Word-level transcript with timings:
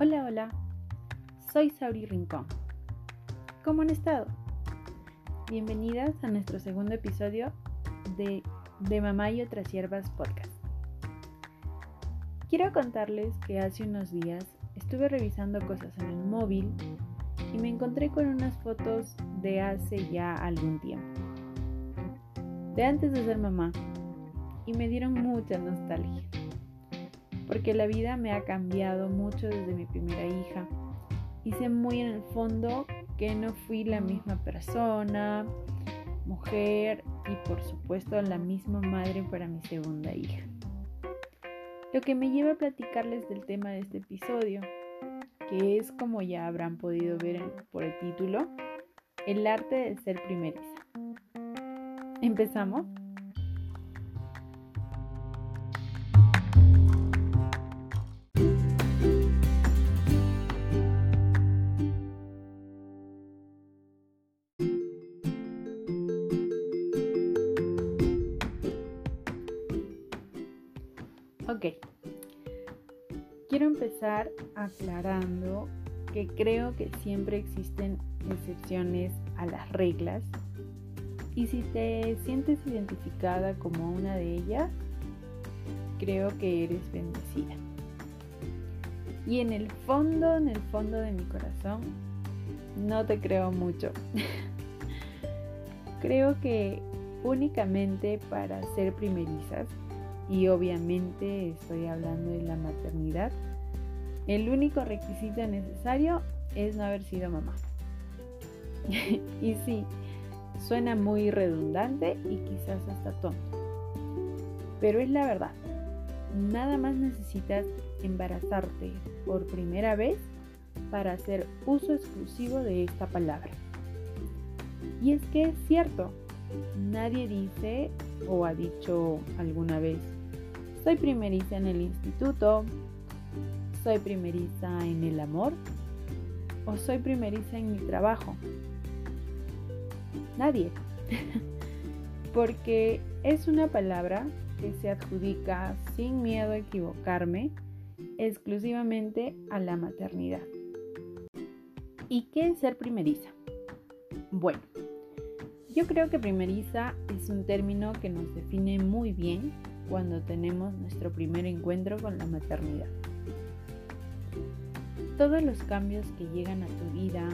Hola, 0.00 0.24
hola. 0.24 0.50
Soy 1.52 1.70
Sauri 1.70 2.04
Rincón. 2.04 2.46
¿Cómo 3.64 3.82
han 3.82 3.90
estado? 3.90 4.26
Bienvenidas 5.48 6.12
a 6.24 6.30
nuestro 6.30 6.58
segundo 6.58 6.96
episodio 6.96 7.52
de 8.16 8.42
De 8.80 9.00
Mamá 9.00 9.30
y 9.30 9.40
otras 9.40 9.70
hierbas 9.70 10.10
podcast. 10.10 10.50
Quiero 12.50 12.72
contarles 12.72 13.36
que 13.46 13.60
hace 13.60 13.84
unos 13.84 14.10
días 14.10 14.44
estuve 14.74 15.08
revisando 15.08 15.64
cosas 15.64 15.96
en 15.98 16.06
el 16.06 16.24
móvil 16.24 16.72
y 17.54 17.58
me 17.58 17.68
encontré 17.68 18.08
con 18.08 18.26
unas 18.26 18.58
fotos 18.64 19.14
de 19.42 19.60
hace 19.60 20.10
ya 20.10 20.34
algún 20.34 20.80
tiempo. 20.80 21.20
De 22.74 22.84
antes 22.84 23.12
de 23.12 23.24
ser 23.24 23.38
mamá. 23.38 23.70
Y 24.66 24.72
me 24.72 24.88
dieron 24.88 25.12
mucha 25.12 25.56
nostalgia 25.56 26.24
porque 27.46 27.74
la 27.74 27.86
vida 27.86 28.16
me 28.16 28.32
ha 28.32 28.44
cambiado 28.44 29.08
mucho 29.08 29.48
desde 29.48 29.74
mi 29.74 29.86
primera 29.86 30.26
hija. 30.26 30.68
Sé 31.58 31.68
muy 31.68 32.00
en 32.00 32.08
el 32.08 32.22
fondo 32.32 32.86
que 33.16 33.34
no 33.34 33.52
fui 33.52 33.84
la 33.84 34.00
misma 34.00 34.42
persona, 34.42 35.46
mujer 36.26 37.04
y 37.30 37.48
por 37.48 37.62
supuesto 37.62 38.20
la 38.22 38.38
misma 38.38 38.80
madre 38.80 39.22
para 39.30 39.46
mi 39.46 39.60
segunda 39.62 40.12
hija. 40.14 40.44
Lo 41.92 42.00
que 42.00 42.14
me 42.14 42.30
lleva 42.30 42.52
a 42.52 42.56
platicarles 42.56 43.28
del 43.28 43.44
tema 43.44 43.70
de 43.70 43.80
este 43.80 43.98
episodio, 43.98 44.62
que 45.48 45.78
es 45.78 45.92
como 45.92 46.22
ya 46.22 46.46
habrán 46.46 46.76
podido 46.76 47.16
ver 47.18 47.40
por 47.70 47.84
el 47.84 47.96
título, 48.00 48.48
el 49.26 49.46
arte 49.46 49.76
de 49.76 49.96
ser 49.98 50.20
primeriza. 50.24 50.74
¿Empezamos? 52.20 52.86
Aclarando 74.54 75.68
que 76.12 76.26
creo 76.26 76.76
que 76.76 76.90
siempre 77.02 77.38
existen 77.38 77.98
excepciones 78.30 79.12
a 79.36 79.46
las 79.46 79.70
reglas 79.72 80.22
y 81.34 81.48
si 81.48 81.62
te 81.62 82.16
sientes 82.24 82.58
identificada 82.66 83.54
como 83.54 83.90
una 83.90 84.14
de 84.14 84.36
ellas, 84.36 84.70
creo 85.98 86.36
que 86.38 86.64
eres 86.64 86.92
bendecida. 86.92 87.54
Y 89.26 89.40
en 89.40 89.52
el 89.52 89.70
fondo, 89.86 90.36
en 90.36 90.48
el 90.48 90.60
fondo 90.70 90.98
de 90.98 91.10
mi 91.10 91.24
corazón, 91.24 91.80
no 92.76 93.04
te 93.04 93.18
creo 93.18 93.50
mucho. 93.50 93.90
creo 96.02 96.38
que 96.40 96.80
únicamente 97.24 98.20
para 98.30 98.62
ser 98.74 98.92
primerizas 98.92 99.66
y 100.28 100.48
obviamente 100.48 101.50
estoy 101.50 101.86
hablando 101.86 102.30
de 102.30 102.42
la 102.42 102.56
maternidad, 102.56 103.32
el 104.26 104.48
único 104.48 104.84
requisito 104.84 105.46
necesario 105.46 106.22
es 106.54 106.76
no 106.76 106.84
haber 106.84 107.02
sido 107.02 107.30
mamá. 107.30 107.54
y 109.42 109.54
sí, 109.64 109.84
suena 110.58 110.94
muy 110.94 111.30
redundante 111.30 112.16
y 112.28 112.36
quizás 112.36 112.80
hasta 112.88 113.12
tonto. 113.20 113.38
Pero 114.80 115.00
es 115.00 115.10
la 115.10 115.26
verdad. 115.26 115.52
Nada 116.36 116.78
más 116.78 116.94
necesitas 116.94 117.64
embarazarte 118.02 118.92
por 119.24 119.46
primera 119.46 119.94
vez 119.94 120.18
para 120.90 121.12
hacer 121.12 121.46
uso 121.66 121.94
exclusivo 121.94 122.58
de 122.58 122.84
esta 122.84 123.06
palabra. 123.06 123.50
Y 125.02 125.12
es 125.12 125.22
que 125.32 125.44
es 125.44 125.54
cierto, 125.68 126.10
nadie 126.90 127.28
dice 127.28 127.90
o 128.28 128.44
ha 128.44 128.54
dicho 128.54 129.20
alguna 129.38 129.78
vez, 129.78 129.98
soy 130.82 130.96
primeriza 130.96 131.56
en 131.56 131.66
el 131.66 131.80
instituto, 131.80 132.64
soy 133.84 133.98
primeriza 133.98 134.86
en 134.86 135.04
el 135.04 135.20
amor 135.20 135.52
o 136.64 136.78
soy 136.78 136.98
primeriza 136.98 137.58
en 137.58 137.72
mi 137.72 137.78
trabajo. 137.80 138.34
Nadie. 140.38 140.70
Porque 142.34 143.00
es 143.22 143.46
una 143.46 143.68
palabra 143.68 144.26
que 144.58 144.72
se 144.80 144.88
adjudica 144.88 145.76
sin 145.94 146.22
miedo 146.22 146.52
a 146.52 146.56
equivocarme 146.56 147.50
exclusivamente 148.16 149.36
a 149.50 149.60
la 149.60 149.76
maternidad. 149.76 150.42
¿Y 152.08 152.22
qué 152.32 152.48
es 152.48 152.58
ser 152.58 152.78
primeriza? 152.78 153.28
Bueno, 154.30 154.60
yo 155.68 155.86
creo 155.86 156.08
que 156.08 156.18
primeriza 156.18 156.94
es 157.14 157.28
un 157.28 157.44
término 157.44 157.92
que 157.92 158.08
nos 158.08 158.34
define 158.34 158.78
muy 158.78 159.12
bien 159.12 159.52
cuando 159.90 160.22
tenemos 160.22 160.72
nuestro 160.72 161.12
primer 161.12 161.44
encuentro 161.44 161.98
con 161.98 162.16
la 162.16 162.26
maternidad. 162.26 162.88
Todos 165.18 165.42
los 165.42 165.62
cambios 165.62 166.06
que 166.18 166.24
llegan 166.26 166.62
a 166.62 166.66
tu 166.66 166.90
vida, 166.92 167.28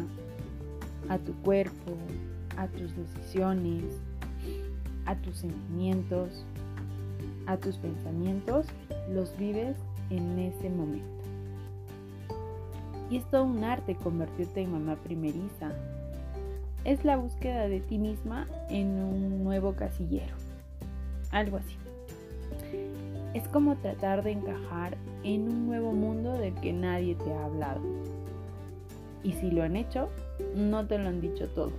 a 1.08 1.18
tu 1.18 1.32
cuerpo, 1.42 1.96
a 2.56 2.66
tus 2.68 2.94
decisiones, 2.94 3.84
a 5.06 5.16
tus 5.16 5.38
sentimientos, 5.38 6.44
a 7.46 7.56
tus 7.56 7.76
pensamientos, 7.76 8.66
los 9.10 9.36
vives 9.38 9.76
en 10.10 10.38
ese 10.38 10.68
momento. 10.68 11.08
Y 13.08 13.16
es 13.16 13.24
todo 13.30 13.44
un 13.44 13.64
arte 13.64 13.96
convertirte 13.96 14.60
en 14.60 14.72
mamá 14.72 14.96
primeriza, 14.96 15.72
es 16.84 17.04
la 17.04 17.16
búsqueda 17.16 17.68
de 17.68 17.80
ti 17.80 17.98
misma 17.98 18.46
en 18.68 18.88
un 18.88 19.44
nuevo 19.44 19.74
casillero. 19.74 20.34
Algo 21.30 21.58
así. 21.58 21.76
Es 23.34 23.46
como 23.48 23.76
tratar 23.76 24.22
de 24.22 24.32
encajar 24.32 24.96
en 25.24 25.48
un 25.48 25.66
nuevo 25.66 25.92
mundo 25.92 26.32
del 26.32 26.54
que 26.54 26.72
nadie 26.72 27.14
te 27.14 27.32
ha 27.32 27.44
hablado. 27.44 27.80
Y 29.22 29.32
si 29.32 29.50
lo 29.50 29.62
han 29.62 29.76
hecho, 29.76 30.08
no 30.54 30.86
te 30.86 30.98
lo 30.98 31.08
han 31.08 31.20
dicho 31.20 31.48
todo. 31.48 31.72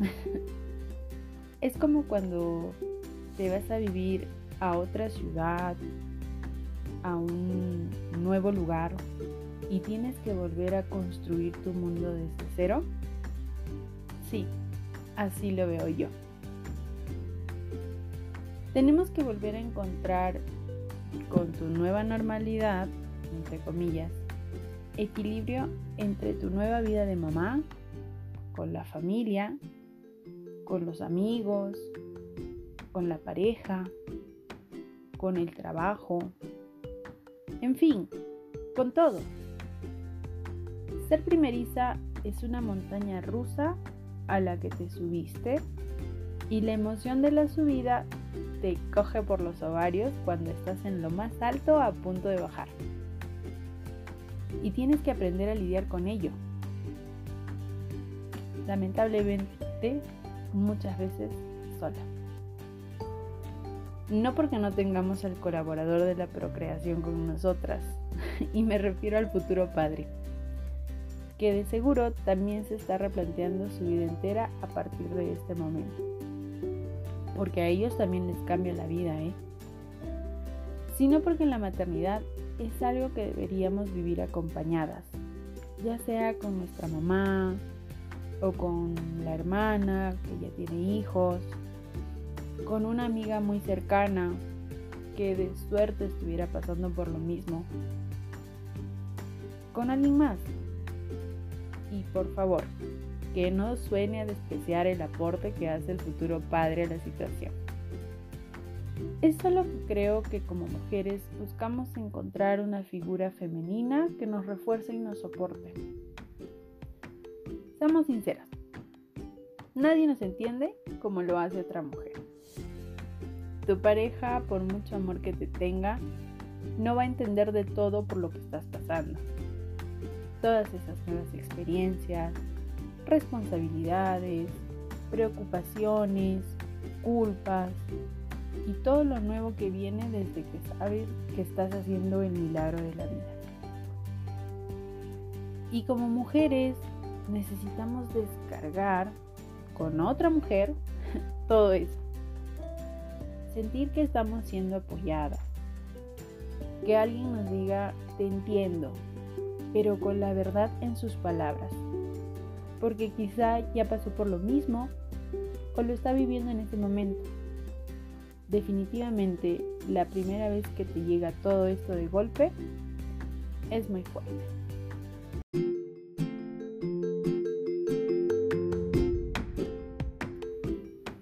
es 1.60 1.76
como 1.76 2.04
cuando 2.04 2.72
te 3.36 3.50
vas 3.50 3.70
a 3.70 3.78
vivir 3.78 4.26
a 4.60 4.76
otra 4.76 5.08
ciudad, 5.08 5.76
a 7.02 7.16
un 7.16 7.90
nuevo 8.22 8.52
lugar 8.52 8.92
y 9.70 9.80
tienes 9.80 10.16
que 10.18 10.34
volver 10.34 10.74
a 10.74 10.82
construir 10.84 11.52
tu 11.62 11.72
mundo 11.72 12.12
desde 12.12 12.28
cero 12.54 12.84
Sí, 14.32 14.46
así 15.14 15.50
lo 15.50 15.66
veo 15.66 15.88
yo. 15.88 16.08
Tenemos 18.72 19.10
que 19.10 19.22
volver 19.22 19.54
a 19.56 19.60
encontrar 19.60 20.40
con 21.28 21.52
tu 21.52 21.66
nueva 21.66 22.02
normalidad, 22.04 22.88
entre 23.36 23.58
comillas, 23.58 24.12
equilibrio 24.96 25.68
entre 25.96 26.34
tu 26.34 26.50
nueva 26.50 26.80
vida 26.80 27.06
de 27.06 27.16
mamá, 27.16 27.60
con 28.54 28.72
la 28.72 28.84
familia, 28.84 29.56
con 30.64 30.84
los 30.86 31.00
amigos, 31.00 31.78
con 32.92 33.08
la 33.08 33.18
pareja, 33.18 33.84
con 35.16 35.36
el 35.36 35.54
trabajo, 35.54 36.18
en 37.60 37.76
fin, 37.76 38.08
con 38.76 38.92
todo. 38.92 39.20
Ser 41.08 41.22
primeriza 41.24 41.98
es 42.24 42.42
una 42.42 42.60
montaña 42.60 43.20
rusa 43.20 43.76
a 44.28 44.40
la 44.40 44.58
que 44.58 44.68
te 44.68 44.88
subiste 44.88 45.60
y 46.48 46.60
la 46.60 46.72
emoción 46.72 47.22
de 47.22 47.32
la 47.32 47.48
subida 47.48 48.06
te 48.60 48.76
coge 48.92 49.22
por 49.22 49.40
los 49.40 49.62
ovarios 49.62 50.12
cuando 50.24 50.50
estás 50.50 50.84
en 50.84 51.02
lo 51.02 51.10
más 51.10 51.32
alto 51.40 51.80
a 51.80 51.92
punto 51.92 52.28
de 52.28 52.40
bajar. 52.40 52.68
Y 54.62 54.70
tienes 54.70 55.00
que 55.00 55.10
aprender 55.10 55.48
a 55.48 55.54
lidiar 55.54 55.88
con 55.88 56.06
ello. 56.06 56.30
Lamentablemente, 58.66 60.00
muchas 60.52 60.98
veces 60.98 61.30
sola. 61.80 61.96
No 64.08 64.34
porque 64.34 64.58
no 64.58 64.72
tengamos 64.72 65.24
al 65.24 65.34
colaborador 65.34 66.02
de 66.02 66.14
la 66.14 66.26
procreación 66.26 67.00
con 67.00 67.26
nosotras, 67.26 67.82
y 68.52 68.62
me 68.62 68.78
refiero 68.78 69.18
al 69.18 69.30
futuro 69.30 69.72
padre 69.74 70.06
que 71.42 71.52
de 71.52 71.64
seguro 71.64 72.12
también 72.24 72.64
se 72.64 72.76
está 72.76 72.98
replanteando 72.98 73.68
su 73.68 73.84
vida 73.84 74.04
entera 74.04 74.48
a 74.62 74.68
partir 74.68 75.08
de 75.08 75.32
este 75.32 75.56
momento. 75.56 76.00
Porque 77.36 77.62
a 77.62 77.68
ellos 77.68 77.96
también 77.96 78.26
les 78.26 78.38
cambia 78.40 78.72
la 78.74 78.86
vida, 78.86 79.20
¿eh? 79.20 79.32
Sino 80.96 81.20
porque 81.20 81.46
la 81.46 81.58
maternidad 81.58 82.22
es 82.58 82.82
algo 82.82 83.12
que 83.14 83.26
deberíamos 83.26 83.92
vivir 83.92 84.20
acompañadas, 84.20 85.04
ya 85.84 85.98
sea 85.98 86.38
con 86.38 86.58
nuestra 86.58 86.86
mamá 86.88 87.54
o 88.40 88.52
con 88.52 88.94
la 89.24 89.34
hermana 89.34 90.14
que 90.24 90.46
ya 90.46 90.54
tiene 90.54 90.80
hijos, 90.98 91.40
con 92.64 92.84
una 92.86 93.06
amiga 93.06 93.40
muy 93.40 93.60
cercana 93.60 94.32
que 95.16 95.34
de 95.34 95.50
suerte 95.68 96.06
estuviera 96.06 96.46
pasando 96.46 96.90
por 96.90 97.08
lo 97.08 97.18
mismo 97.18 97.64
con 99.72 99.90
alguien 99.90 100.16
más. 100.16 100.38
Y 101.90 102.02
por 102.12 102.32
favor, 102.34 102.62
que 103.34 103.50
no 103.50 103.76
suene 103.76 104.20
a 104.20 104.26
despreciar 104.26 104.86
el 104.86 105.02
aporte 105.02 105.52
que 105.52 105.68
hace 105.68 105.92
el 105.92 106.00
futuro 106.00 106.40
padre 106.40 106.84
a 106.84 106.88
la 106.88 106.98
situación. 106.98 107.52
Es 109.20 109.36
solo 109.36 109.64
que 109.64 109.86
creo 109.86 110.22
que 110.22 110.40
como 110.40 110.66
mujeres 110.66 111.22
buscamos 111.40 111.96
encontrar 111.96 112.60
una 112.60 112.82
figura 112.82 113.30
femenina 113.30 114.08
que 114.18 114.26
nos 114.26 114.46
refuerce 114.46 114.94
y 114.94 114.98
nos 114.98 115.20
soporte. 115.20 115.72
Seamos 117.78 118.06
sinceras, 118.06 118.48
nadie 119.74 120.06
nos 120.06 120.20
entiende 120.22 120.74
como 121.00 121.22
lo 121.22 121.38
hace 121.38 121.60
otra 121.60 121.82
mujer. 121.82 122.12
Tu 123.66 123.78
pareja, 123.78 124.42
por 124.48 124.62
mucho 124.62 124.96
amor 124.96 125.20
que 125.20 125.32
te 125.32 125.46
tenga, 125.46 125.98
no 126.78 126.96
va 126.96 127.02
a 127.02 127.06
entender 127.06 127.52
de 127.52 127.64
todo 127.64 128.04
por 128.04 128.18
lo 128.18 128.30
que 128.30 128.38
estás 128.38 128.64
pasando. 128.66 129.18
Todas 130.40 130.72
esas 130.74 130.98
nuevas 131.06 131.32
experiencias, 131.32 132.32
responsabilidades, 133.12 134.48
preocupaciones, 135.10 136.42
culpas 137.02 137.70
y 138.66 138.72
todo 138.82 139.04
lo 139.04 139.20
nuevo 139.20 139.54
que 139.54 139.68
viene 139.68 140.08
desde 140.10 140.44
que 140.44 140.58
sabes 140.78 141.06
que 141.34 141.42
estás 141.42 141.74
haciendo 141.74 142.22
el 142.22 142.32
milagro 142.32 142.82
de 142.82 142.94
la 142.94 143.06
vida. 143.06 143.34
Y 145.70 145.82
como 145.82 146.08
mujeres 146.08 146.74
necesitamos 147.30 148.06
descargar 148.14 149.10
con 149.76 150.00
otra 150.00 150.30
mujer 150.30 150.72
todo 151.48 151.72
eso. 151.72 151.92
Sentir 153.52 153.90
que 153.90 154.02
estamos 154.02 154.46
siendo 154.46 154.76
apoyadas. 154.76 155.40
Que 156.86 156.96
alguien 156.96 157.30
nos 157.36 157.50
diga, 157.50 157.92
te 158.16 158.26
entiendo, 158.26 158.90
pero 159.74 160.00
con 160.00 160.18
la 160.18 160.32
verdad 160.32 160.70
en 160.80 160.96
sus 160.96 161.12
palabras 161.16 161.70
porque 162.82 163.12
quizá 163.12 163.60
ya 163.74 163.88
pasó 163.88 164.10
por 164.10 164.26
lo 164.26 164.40
mismo 164.40 164.88
o 165.76 165.82
lo 165.82 165.92
está 165.92 166.12
viviendo 166.12 166.50
en 166.50 166.58
este 166.58 166.76
momento. 166.76 167.22
Definitivamente, 168.48 169.64
la 169.88 170.04
primera 170.04 170.48
vez 170.48 170.66
que 170.76 170.84
te 170.84 171.00
llega 171.00 171.30
todo 171.44 171.68
esto 171.68 171.94
de 171.94 172.08
golpe 172.08 172.50
es 173.70 173.88
muy 173.88 174.02
fuerte. 174.02 174.32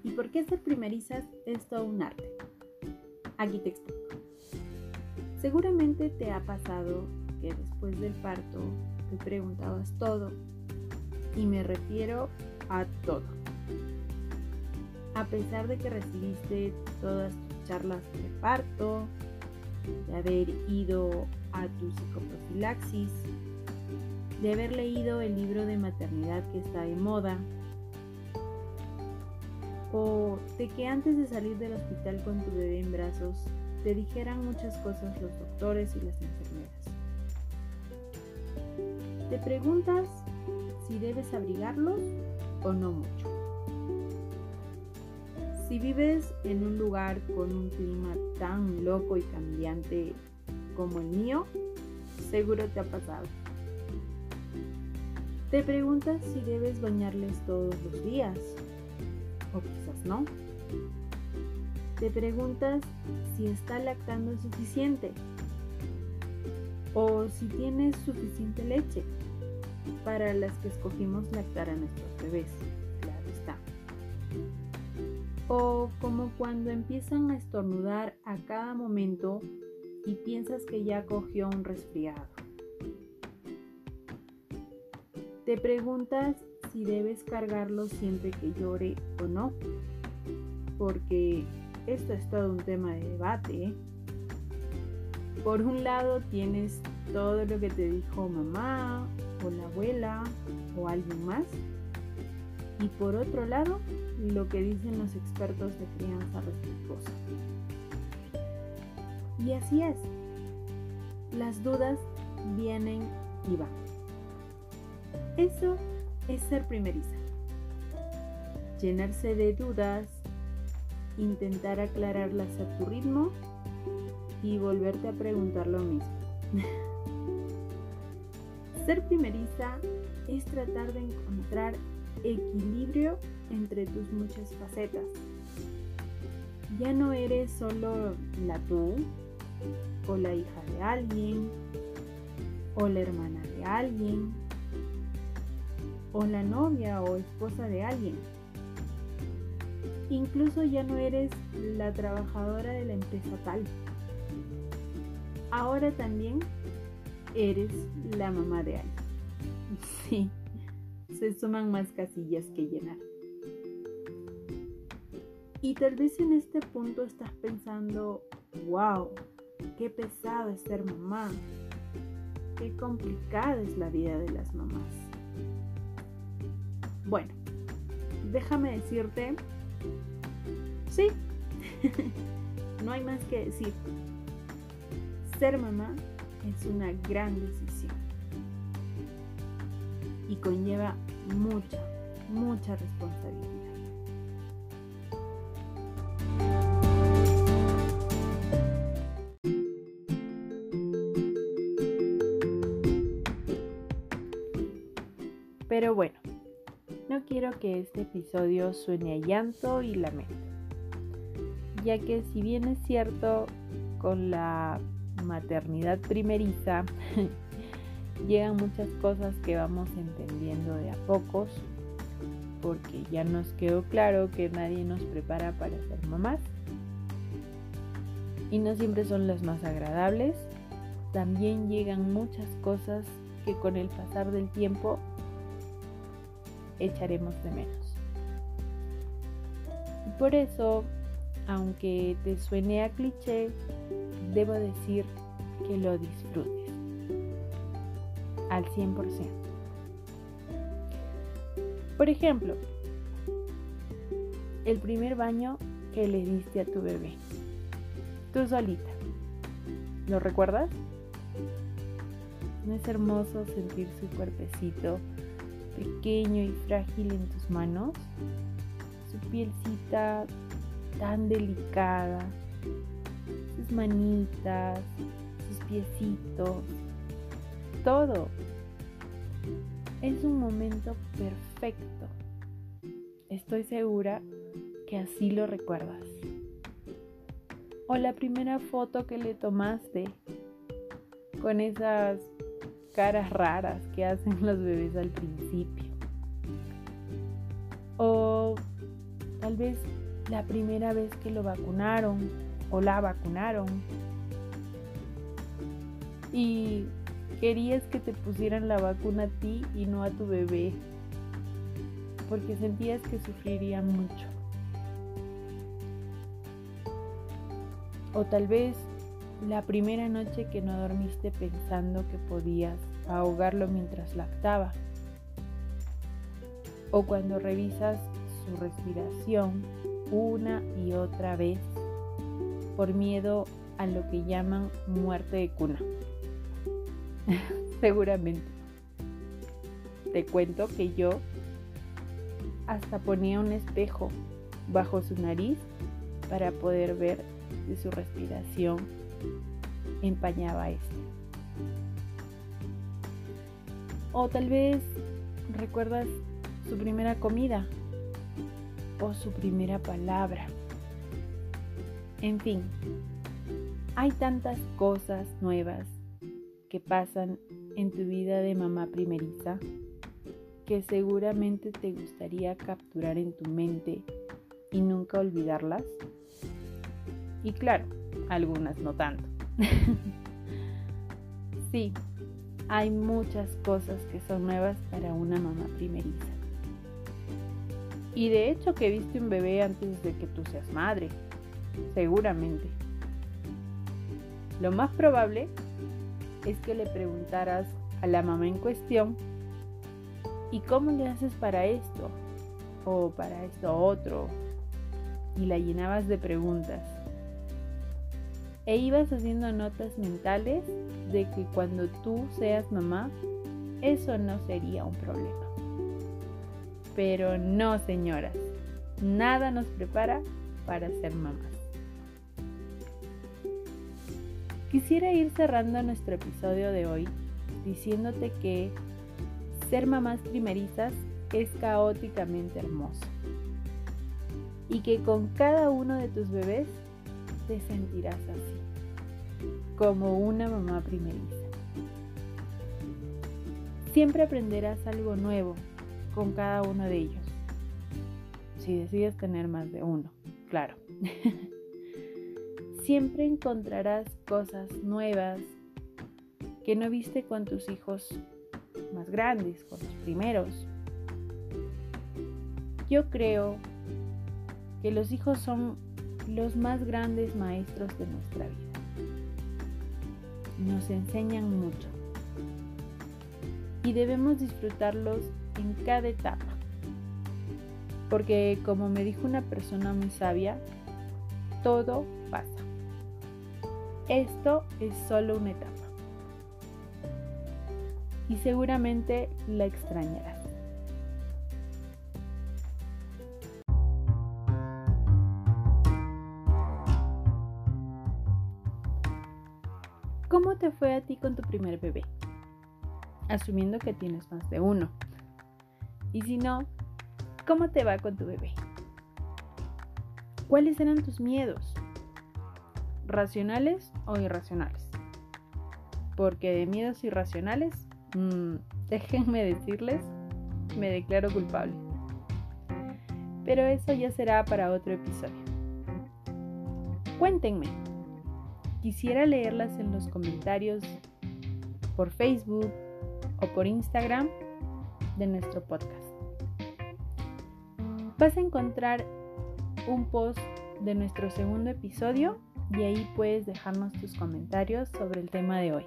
¿Y 0.03 0.11
por 0.17 0.31
qué 0.31 0.45
ser 0.45 0.63
primerizas 0.63 1.27
es 1.45 1.69
todo 1.69 1.85
un 1.85 2.03
arte? 2.03 2.25
Aquí 3.37 3.59
te 3.59 3.69
explico. 3.69 4.01
Seguramente 5.43 6.09
te 6.09 6.31
ha 6.31 6.41
pasado 6.41 7.07
que 7.43 7.53
después 7.53 8.01
del 8.01 8.15
parto 8.15 8.61
te 9.11 9.19
preguntabas 9.19 9.93
todo 9.99 10.33
y 11.41 11.47
me 11.47 11.63
refiero 11.63 12.29
a 12.69 12.85
todo. 13.07 13.23
A 15.15 15.25
pesar 15.25 15.67
de 15.69 15.79
que 15.79 15.89
recibiste 15.89 16.73
todas 17.01 17.33
tus 17.33 17.65
charlas 17.67 18.03
de 18.13 18.29
parto, 18.41 19.07
de 20.07 20.17
haber 20.17 20.51
ido 20.69 21.27
a 21.53 21.67
tu 21.67 21.91
psicoprofilaxis, 21.91 23.11
de 24.43 24.53
haber 24.53 24.77
leído 24.77 25.23
el 25.23 25.35
libro 25.35 25.65
de 25.65 25.79
maternidad 25.79 26.43
que 26.53 26.59
está 26.59 26.83
de 26.83 26.95
moda, 26.95 27.39
o 29.93 30.39
de 30.59 30.69
que 30.69 30.87
antes 30.87 31.17
de 31.17 31.27
salir 31.27 31.57
del 31.59 31.73
hospital 31.73 32.23
con 32.23 32.39
tu 32.41 32.51
bebé 32.53 32.81
en 32.81 32.93
brazos 32.93 33.35
te 33.83 33.95
dijeran 33.95 34.45
muchas 34.45 34.77
cosas 34.79 35.21
los 35.21 35.37
doctores 35.39 35.97
y 35.97 36.01
las 36.05 36.21
enfermeras. 36.21 36.71
Te 39.31 39.39
preguntas 39.39 40.07
si 40.91 40.99
debes 40.99 41.33
abrigarlos 41.33 42.01
o 42.65 42.73
no 42.73 42.91
mucho. 42.91 43.29
Si 45.69 45.79
vives 45.79 46.35
en 46.43 46.65
un 46.65 46.79
lugar 46.79 47.21
con 47.37 47.55
un 47.55 47.69
clima 47.71 48.17
tan 48.41 48.85
loco 48.85 49.17
y 49.17 49.23
cambiante 49.23 50.15
como 50.77 50.99
el 50.99 51.07
mío, 51.07 51.47
seguro 52.29 52.65
te 52.75 52.81
ha 52.81 52.85
pasado. 52.85 53.25
Te 55.53 55.63
preguntas 55.63 56.21
si 56.33 56.41
debes 56.41 56.81
bañarles 56.81 57.39
todos 57.47 57.73
los 57.85 58.05
días, 58.05 58.37
o 59.55 59.61
quizás 59.61 60.05
no. 60.05 60.25
Te 62.01 62.11
preguntas 62.11 62.83
si 63.37 63.47
está 63.47 63.79
lactando 63.79 64.37
suficiente, 64.43 65.13
o 66.95 67.29
si 67.29 67.47
tienes 67.47 67.95
suficiente 68.05 68.65
leche 68.65 69.05
para 70.05 70.35
las 70.35 70.57
que 70.59 70.69
escogimos 70.69 71.31
lactar 71.33 71.71
a 71.71 71.77
nuestros 71.77 72.23
bebés, 72.23 72.51
claro 73.01 73.29
está. 73.29 73.57
O 75.49 75.91
como 76.01 76.31
cuando 76.39 76.71
empiezan 76.71 77.31
a 77.31 77.37
estornudar 77.37 78.15
a 78.25 78.37
cada 78.39 78.75
momento 78.75 79.41
y 80.07 80.15
piensas 80.15 80.65
que 80.65 80.85
ya 80.85 81.05
cogió 81.05 81.49
un 81.49 81.65
resfriado. 81.65 82.27
Te 85.45 85.57
preguntas 85.59 86.37
si 86.73 86.85
debes 86.85 87.25
cargarlo 87.25 87.87
siempre 87.87 88.31
que 88.31 88.53
llore 88.53 88.95
o 89.21 89.27
no, 89.27 89.53
porque 90.79 91.45
esto 91.87 92.13
es 92.13 92.29
todo 92.31 92.53
un 92.53 92.59
tema 92.59 92.93
de 92.95 93.01
debate. 93.01 93.65
¿eh? 93.65 93.75
Por 95.43 95.63
un 95.63 95.83
lado 95.83 96.21
tienes 96.31 96.81
todo 97.13 97.45
lo 97.45 97.59
que 97.59 97.69
te 97.69 97.91
dijo 97.91 98.29
mamá 98.29 99.09
o 99.45 99.51
la 99.51 99.65
abuela 99.65 100.25
o 100.77 100.89
alguien 100.89 101.25
más. 101.25 101.45
Y 102.81 102.89
por 102.89 103.15
otro 103.15 103.47
lado, 103.47 103.79
lo 104.19 104.49
que 104.49 104.63
dicen 104.63 104.99
los 104.99 105.15
expertos 105.15 105.79
de 105.79 105.87
crianza 105.99 106.41
respetuosa. 106.41 107.11
Y 109.45 109.53
así 109.53 109.83
es. 109.83 109.97
Las 111.37 111.63
dudas 111.63 111.99
vienen 112.57 113.03
y 113.51 113.57
van. 113.57 113.69
Eso 115.37 115.77
es 116.29 116.43
ser 116.43 116.67
primeriza. 116.67 117.17
Llenarse 118.81 119.35
de 119.35 119.55
dudas, 119.55 120.09
intentar 121.19 121.81
aclararlas 121.81 122.49
a 122.59 122.79
tu 122.79 122.87
ritmo 122.87 123.31
y 124.43 124.59
volverte 124.59 125.09
a 125.09 125.13
preguntar 125.13 125.67
lo 125.67 125.81
mismo. 125.81 126.05
Ser 128.91 129.07
primeriza 129.07 129.79
es 130.27 130.45
tratar 130.47 130.93
de 130.93 130.99
encontrar 130.99 131.75
equilibrio 132.25 133.19
entre 133.49 133.87
tus 133.87 134.11
muchas 134.11 134.53
facetas. 134.55 135.05
Ya 136.81 136.93
no 136.93 137.13
eres 137.13 137.53
solo 137.53 138.17
la 138.49 138.59
tú, 138.67 138.97
o 140.09 140.17
la 140.17 140.35
hija 140.35 140.63
de 140.73 140.83
alguien, 140.83 141.49
o 142.75 142.89
la 142.89 142.99
hermana 142.99 143.41
de 143.57 143.65
alguien, 143.65 144.33
o 146.13 146.25
la 146.25 146.43
novia 146.43 147.01
o 147.01 147.15
esposa 147.15 147.69
de 147.69 147.85
alguien. 147.85 148.17
Incluso 150.11 150.65
ya 150.65 150.83
no 150.83 150.97
eres 150.97 151.31
la 151.77 151.93
trabajadora 151.93 152.73
de 152.73 152.87
la 152.87 152.95
empresa 152.95 153.37
tal. 153.45 153.63
Ahora 155.53 155.93
también 155.93 156.41
eres 157.35 157.73
la 158.17 158.31
mamá 158.31 158.63
de 158.63 158.77
alguien. 158.77 159.05
Sí, 160.09 160.31
se 161.19 161.33
suman 161.33 161.71
más 161.71 161.93
casillas 161.93 162.45
que 162.55 162.67
llenar. 162.67 162.97
Y 165.63 165.75
tal 165.75 165.95
vez 165.95 166.19
en 166.19 166.33
este 166.33 166.61
punto 166.61 167.03
estás 167.05 167.31
pensando, 167.43 168.23
wow, 168.67 169.11
qué 169.77 169.91
pesado 169.91 170.51
es 170.51 170.63
ser 170.63 170.85
mamá, 170.85 171.31
qué 172.57 172.75
complicada 172.77 173.61
es 173.61 173.77
la 173.77 173.91
vida 173.91 174.19
de 174.19 174.31
las 174.31 174.55
mamás. 174.55 174.93
Bueno, 177.07 177.33
déjame 178.33 178.73
decirte, 178.79 179.35
sí, 180.89 181.09
no 182.85 182.93
hay 182.93 183.05
más 183.05 183.23
que 183.25 183.47
decir. 183.47 183.73
Ser 185.39 185.59
mamá 185.59 185.95
es 186.49 186.67
una 186.67 186.93
gran 187.09 187.39
decisión 187.39 187.93
y 190.29 190.37
conlleva 190.37 190.95
mucha, 191.35 191.79
mucha 192.33 192.77
responsabilidad. 192.77 193.61
Pero 205.69 205.95
bueno, 205.95 206.19
no 207.09 207.25
quiero 207.25 207.59
que 207.59 207.81
este 207.81 208.03
episodio 208.03 208.73
suene 208.73 209.15
a 209.15 209.27
llanto 209.27 209.83
y 209.83 209.95
lamento, 209.95 210.35
ya 211.85 211.99
que 211.99 212.23
si 212.33 212.43
bien 212.43 212.69
es 212.69 212.79
cierto, 212.87 213.47
con 214.01 214.31
la 214.31 214.81
maternidad 215.23 215.99
primeriza 215.99 216.85
llegan 218.29 218.57
muchas 218.57 218.89
cosas 219.01 219.35
que 219.45 219.57
vamos 219.57 219.89
entendiendo 219.97 220.75
de 220.75 220.91
a 220.91 220.95
pocos, 221.07 221.49
porque 222.61 223.05
ya 223.11 223.25
nos 223.25 223.47
quedó 223.55 223.83
claro 223.85 224.31
que 224.31 224.51
nadie 224.51 224.85
nos 224.85 225.03
prepara 225.03 225.53
para 225.53 225.77
ser 225.89 226.07
mamás. 226.07 226.41
Y 228.51 228.59
no 228.59 228.75
siempre 228.75 229.05
son 229.05 229.27
las 229.27 229.43
más 229.43 229.63
agradables. 229.65 230.35
También 231.13 231.69
llegan 231.69 232.13
muchas 232.13 232.49
cosas 232.63 233.05
que 233.45 233.55
con 233.55 233.77
el 233.77 233.89
pasar 233.89 234.31
del 234.31 234.49
tiempo 234.49 234.99
echaremos 236.79 237.35
de 237.43 237.51
menos. 237.51 237.97
Por 240.19 240.35
eso, 240.35 240.85
aunque 241.47 242.17
te 242.25 242.37
suene 242.39 242.83
a 242.83 242.91
cliché, 242.91 243.51
debo 244.35 244.53
decir 244.53 245.05
que 245.67 245.77
lo 245.77 245.99
disfrutes 245.99 246.71
al 248.51 248.65
100%. 248.65 249.41
Por 251.97 252.09
ejemplo, 252.09 252.57
el 254.65 254.79
primer 254.79 255.17
baño 255.17 255.59
que 255.95 256.09
le 256.09 256.25
diste 256.25 256.61
a 256.61 256.65
tu 256.65 256.81
bebé, 256.81 257.13
tú 258.33 258.47
solita. 258.47 258.91
¿Lo 260.09 260.19
recuerdas? 260.19 260.71
¿No 262.67 262.75
es 262.75 262.87
hermoso 262.89 263.45
sentir 263.47 263.89
su 264.01 264.07
cuerpecito 264.17 264.99
pequeño 265.77 266.43
y 266.43 266.53
frágil 266.67 267.13
en 267.13 267.29
tus 267.29 267.51
manos? 267.51 267.91
Su 269.11 269.19
pielcita 269.31 270.25
tan 270.99 271.29
delicada, 271.29 272.21
manitas, 273.73 274.81
sus 275.49 275.59
piecitos, 275.67 276.63
todo. 277.85 278.29
Es 280.03 280.25
un 280.25 280.39
momento 280.39 280.97
perfecto. 281.17 282.07
Estoy 283.29 283.65
segura 283.65 284.23
que 284.87 284.99
así 284.99 285.31
lo 285.31 285.47
recuerdas. 285.47 286.05
O 287.87 287.97
la 287.97 288.13
primera 288.13 288.59
foto 288.59 289.07
que 289.07 289.19
le 289.19 289.35
tomaste 289.35 290.05
con 291.41 291.61
esas 291.61 292.19
caras 292.95 293.31
raras 293.31 293.87
que 293.95 294.05
hacen 294.05 294.45
los 294.45 294.59
bebés 294.59 294.97
al 294.97 295.11
principio. 295.11 295.91
O 297.97 298.55
tal 299.41 299.57
vez 299.57 299.79
la 300.31 300.45
primera 300.45 300.93
vez 300.93 301.11
que 301.23 301.31
lo 301.31 301.43
vacunaron 301.43 302.50
o 302.71 302.81
la 302.81 303.01
vacunaron. 303.01 303.67
Y 306.33 306.87
querías 307.41 307.83
que 307.85 308.01
te 308.01 308.13
pusieran 308.13 308.69
la 308.69 308.79
vacuna 308.79 309.25
a 309.25 309.29
ti 309.41 309.63
y 309.75 309.87
no 309.87 310.03
a 310.03 310.11
tu 310.11 310.27
bebé, 310.27 310.73
porque 312.29 312.57
sentías 312.57 313.01
que 313.03 313.19
sufriría 313.19 313.83
mucho. 313.83 314.27
O 318.13 318.25
tal 318.25 318.47
vez 318.47 318.77
la 319.49 319.63
primera 319.63 320.09
noche 320.09 320.47
que 320.51 320.61
no 320.61 320.77
dormiste 320.79 321.31
pensando 321.31 322.07
que 322.09 322.19
podías 322.29 322.77
ahogarlo 323.09 323.69
mientras 323.69 324.15
lactaba. 324.15 324.73
O 326.91 327.05
cuando 327.05 327.39
revisas 327.39 327.99
su 328.45 328.57
respiración 328.57 329.63
una 330.11 330.61
y 330.85 330.93
otra 330.93 331.37
vez 331.37 331.59
por 332.81 332.95
miedo 332.95 333.45
a 333.77 333.87
lo 333.87 334.09
que 334.09 334.25
llaman 334.25 334.71
muerte 334.87 335.37
de 335.37 335.51
cuna. 335.51 335.79
Seguramente. 337.83 338.41
Te 340.15 340.25
cuento 340.25 340.67
que 340.67 340.95
yo 340.95 341.11
hasta 342.67 342.99
ponía 342.99 343.39
un 343.39 343.53
espejo 343.53 344.09
bajo 344.73 345.03
su 345.03 345.15
nariz 345.21 345.59
para 346.31 346.53
poder 346.53 346.95
ver 346.95 347.23
si 347.67 347.77
su 347.77 347.91
respiración 347.91 348.79
empañaba 350.01 350.71
esto. 350.71 350.97
O 354.13 354.27
tal 354.31 354.49
vez 354.49 354.81
recuerdas 355.55 356.09
su 356.67 356.79
primera 356.79 357.17
comida 357.17 357.67
o 359.03 359.13
su 359.13 359.33
primera 359.33 359.79
palabra. 359.79 360.47
En 362.23 362.39
fin, 362.39 362.63
hay 363.97 364.11
tantas 364.13 364.59
cosas 364.77 365.27
nuevas 365.41 365.87
que 366.69 366.81
pasan 366.81 367.39
en 367.77 367.91
tu 367.91 368.05
vida 368.05 368.41
de 368.41 368.55
mamá 368.55 368.87
primeriza 368.87 369.59
que 370.67 370.83
seguramente 370.83 371.73
te 371.73 371.93
gustaría 371.93 372.57
capturar 372.57 373.19
en 373.19 373.33
tu 373.33 373.51
mente 373.51 374.03
y 374.71 374.81
nunca 374.81 375.19
olvidarlas. 375.19 375.83
Y 377.43 377.53
claro, 377.53 377.85
algunas 378.29 378.79
no 378.79 378.95
tanto. 378.95 379.25
sí, 381.73 381.93
hay 382.69 382.91
muchas 382.91 383.51
cosas 383.65 384.01
que 384.13 384.21
son 384.29 384.45
nuevas 384.45 384.77
para 384.91 385.13
una 385.13 385.41
mamá 385.41 385.67
primeriza. 385.77 386.27
Y 388.15 388.29
de 388.29 388.51
hecho 388.51 388.75
que 388.75 388.91
viste 388.91 389.21
un 389.21 389.29
bebé 389.29 389.63
antes 389.63 390.01
de 390.03 390.15
que 390.17 390.27
tú 390.29 390.43
seas 390.53 390.71
madre, 390.73 391.09
seguramente. 391.95 392.69
Lo 394.61 394.71
más 394.71 394.91
probable 394.93 395.49
es 396.47 396.59
que 396.59 396.75
le 396.75 396.87
preguntaras 396.87 397.67
a 398.03 398.07
la 398.07 398.23
mamá 398.23 398.47
en 398.47 398.59
cuestión, 398.59 399.17
¿y 400.51 400.61
cómo 400.61 400.91
le 400.91 401.09
haces 401.09 401.33
para 401.35 401.67
esto? 401.67 402.11
O 402.85 403.11
para 403.11 403.45
esto 403.45 403.77
otro. 403.77 404.29
Y 405.37 405.47
la 405.47 405.59
llenabas 405.59 406.09
de 406.09 406.19
preguntas. 406.19 406.81
E 408.67 408.77
ibas 408.77 409.13
haciendo 409.13 409.53
notas 409.53 409.97
mentales 409.99 410.65
de 411.11 411.29
que 411.31 411.45
cuando 411.55 411.89
tú 412.05 412.27
seas 412.39 412.71
mamá, 412.71 413.11
eso 413.83 414.19
no 414.19 414.39
sería 414.47 414.85
un 414.85 414.95
problema. 414.95 415.47
Pero 416.95 417.39
no, 417.39 417.79
señoras, 417.81 418.37
nada 419.03 419.51
nos 419.51 419.67
prepara 419.67 420.21
para 420.67 420.89
ser 421.01 421.15
mamás. 421.15 421.60
Quisiera 424.71 425.13
ir 425.13 425.33
cerrando 425.33 425.83
nuestro 425.83 426.15
episodio 426.15 426.71
de 426.71 426.87
hoy 426.87 427.09
diciéndote 427.65 428.31
que 428.41 428.71
ser 429.69 429.89
mamás 429.89 430.21
primerizas 430.21 430.93
es 431.33 431.51
caóticamente 431.61 432.61
hermoso 432.61 433.01
y 434.69 434.79
que 434.81 434.99
con 434.99 435.27
cada 435.35 435.71
uno 435.71 435.97
de 435.97 436.07
tus 436.09 436.31
bebés 436.31 436.69
te 437.49 437.61
sentirás 437.63 438.15
así, 438.15 439.47
como 439.77 440.17
una 440.21 440.49
mamá 440.49 440.81
primeriza. 440.83 441.35
Siempre 443.93 444.23
aprenderás 444.23 444.87
algo 444.87 445.17
nuevo 445.17 445.57
con 446.15 446.31
cada 446.31 446.63
uno 446.63 446.85
de 446.85 446.97
ellos, 446.97 447.25
si 448.59 448.79
decides 448.79 449.17
tener 449.17 449.49
más 449.49 449.73
de 449.73 449.83
uno, 449.83 450.13
claro. 450.49 450.77
siempre 452.91 453.25
encontrarás 453.25 454.05
cosas 454.27 454.69
nuevas 454.83 455.39
que 456.65 456.75
no 456.75 456.91
viste 456.91 457.23
con 457.23 457.45
tus 457.45 457.69
hijos 457.69 458.19
más 458.93 459.09
grandes, 459.09 459.63
con 459.63 459.79
los 459.79 459.95
primeros. 460.03 460.67
Yo 462.91 463.09
creo 463.09 463.59
que 464.83 464.91
los 464.91 465.13
hijos 465.13 465.39
son 465.39 465.77
los 466.27 466.57
más 466.57 466.83
grandes 466.83 467.37
maestros 467.37 467.97
de 467.97 468.09
nuestra 468.09 468.49
vida. 468.49 468.81
Nos 470.59 470.91
enseñan 470.91 471.61
mucho 471.61 471.87
y 473.85 473.93
debemos 473.93 474.41
disfrutarlos 474.41 475.21
en 475.61 475.75
cada 475.85 476.09
etapa. 476.09 476.47
Porque 478.09 478.59
como 478.65 478.89
me 478.89 479.05
dijo 479.05 479.29
una 479.29 479.43
persona 479.43 479.95
muy 479.95 480.11
sabia, 480.11 480.59
todo 481.63 482.05
pasa. 482.33 482.60
Esto 484.11 484.65
es 484.81 484.93
solo 485.07 485.37
una 485.37 485.53
etapa. 485.53 485.71
Y 488.29 488.37
seguramente 488.39 489.29
la 489.47 489.67
extrañarás. 489.67 490.43
¿Cómo 500.29 500.57
te 500.57 500.73
fue 500.73 500.93
a 500.93 501.03
ti 501.03 501.17
con 501.17 501.37
tu 501.37 501.43
primer 501.43 501.79
bebé? 501.79 502.03
Asumiendo 503.29 503.79
que 503.79 503.93
tienes 503.93 504.29
más 504.33 504.51
de 504.51 504.59
uno. 504.59 504.91
Y 506.13 506.23
si 506.23 506.37
no, 506.37 506.65
¿cómo 507.47 507.71
te 507.71 507.85
va 507.85 507.97
con 507.99 508.17
tu 508.17 508.27
bebé? 508.27 508.53
¿Cuáles 510.49 510.81
eran 510.81 511.01
tus 511.01 511.21
miedos? 511.21 511.75
racionales 513.11 513.90
o 514.07 514.19
irracionales. 514.19 514.91
Porque 516.17 516.53
de 516.53 516.67
miedos 516.67 517.03
irracionales 517.05 517.89
Mm, 518.17 518.57
déjenme 518.89 519.45
decirles, 519.45 520.01
me 520.79 520.91
declaro 520.91 521.31
culpable. 521.31 521.73
Pero 523.45 523.63
eso 523.67 523.93
ya 523.93 524.11
será 524.11 524.45
para 524.45 524.73
otro 524.73 524.93
episodio. 524.93 525.35
Cuéntenme. 527.19 527.67
Quisiera 528.83 529.27
leerlas 529.27 529.79
en 529.79 529.93
los 529.93 530.09
comentarios 530.09 530.83
por 531.97 532.11
Facebook 532.11 532.71
o 533.43 533.47
por 533.49 533.67
Instagram 533.67 534.29
de 535.19 535.27
nuestro 535.27 535.63
podcast. 535.63 535.91
Vas 538.19 538.37
a 538.37 538.41
encontrar 538.41 539.05
un 539.87 540.07
post 540.07 540.39
de 540.81 540.95
nuestro 540.95 541.31
segundo 541.31 541.71
episodio 541.71 542.39
y 542.77 542.83
ahí 542.83 543.11
puedes 543.17 543.47
dejarnos 543.47 543.93
tus 543.95 544.15
comentarios 544.15 544.89
sobre 544.91 545.21
el 545.21 545.31
tema 545.31 545.59
de 545.59 545.73
hoy. 545.73 545.87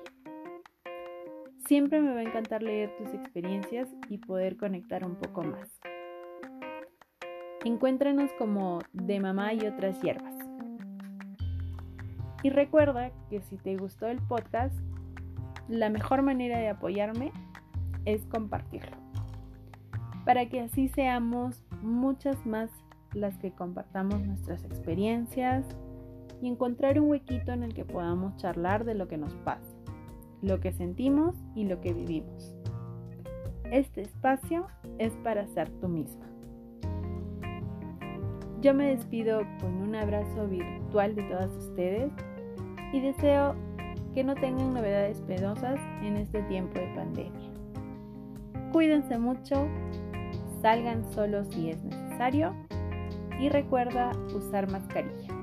Siempre 1.66 2.02
me 2.02 2.14
va 2.14 2.20
a 2.20 2.24
encantar 2.24 2.62
leer 2.62 2.96
tus 2.98 3.14
experiencias 3.14 3.88
y 4.10 4.18
poder 4.18 4.58
conectar 4.58 5.06
un 5.06 5.16
poco 5.16 5.44
más. 5.44 5.80
Encuéntranos 7.64 8.32
como 8.38 8.80
de 8.92 9.20
mamá 9.22 9.54
y 9.54 9.66
otras 9.66 10.02
hierbas. 10.02 10.36
Y 12.44 12.50
recuerda 12.50 13.12
que 13.30 13.42
si 13.42 13.56
te 13.56 13.78
gustó 13.78 14.08
el 14.08 14.22
podcast, 14.22 14.76
la 15.70 15.90
mejor 15.90 16.22
manera 16.22 16.60
de 16.60 16.68
apoyarme 16.68 17.32
es 18.04 18.26
compartirlo. 18.26 18.98
Para 20.26 20.50
que 20.50 20.60
así 20.60 20.90
seamos 20.90 21.64
muchas 21.82 22.46
más 22.46 22.70
las 23.14 23.38
que 23.38 23.52
compartamos 23.52 24.22
nuestras 24.22 24.66
experiencias 24.66 25.66
y 26.44 26.48
encontrar 26.48 27.00
un 27.00 27.10
huequito 27.10 27.54
en 27.54 27.64
el 27.64 27.74
que 27.74 27.86
podamos 27.86 28.36
charlar 28.36 28.86
de 28.86 28.94
lo 28.94 29.08
que 29.08 29.18
nos 29.18 29.34
pasa 29.38 29.74
lo 30.44 30.60
que 30.60 30.74
sentimos 30.74 31.36
y 31.56 31.64
lo 31.64 31.80
que 31.80 31.94
vivimos. 31.94 32.54
Este 33.72 34.02
espacio 34.02 34.68
es 35.00 35.14
para 35.24 35.48
ser 35.48 35.70
tú 35.80 35.88
misma. 35.88 36.26
Yo 38.62 38.74
me 38.74 38.88
despido 38.88 39.42
con 39.62 39.74
un 39.76 39.96
abrazo 39.96 40.48
virtual 40.48 41.16
de 41.16 41.24
todas 41.24 41.50
ustedes 41.56 42.12
y 42.92 43.00
deseo 43.00 43.56
que 44.14 44.24
no 44.24 44.36
tengan 44.36 44.74
novedades 44.74 45.22
penosas 45.22 45.80
en 46.02 46.18
este 46.18 46.42
tiempo 46.44 46.78
de 46.78 46.94
pandemia. 46.94 47.50
Cuídense 48.72 49.18
mucho, 49.18 49.68
salgan 50.62 51.10
solos 51.14 51.48
si 51.52 51.70
es 51.70 51.82
necesario 51.84 52.54
y 53.40 53.50
recuerda 53.50 54.12
usar 54.36 54.70
mascarilla. 54.70 55.43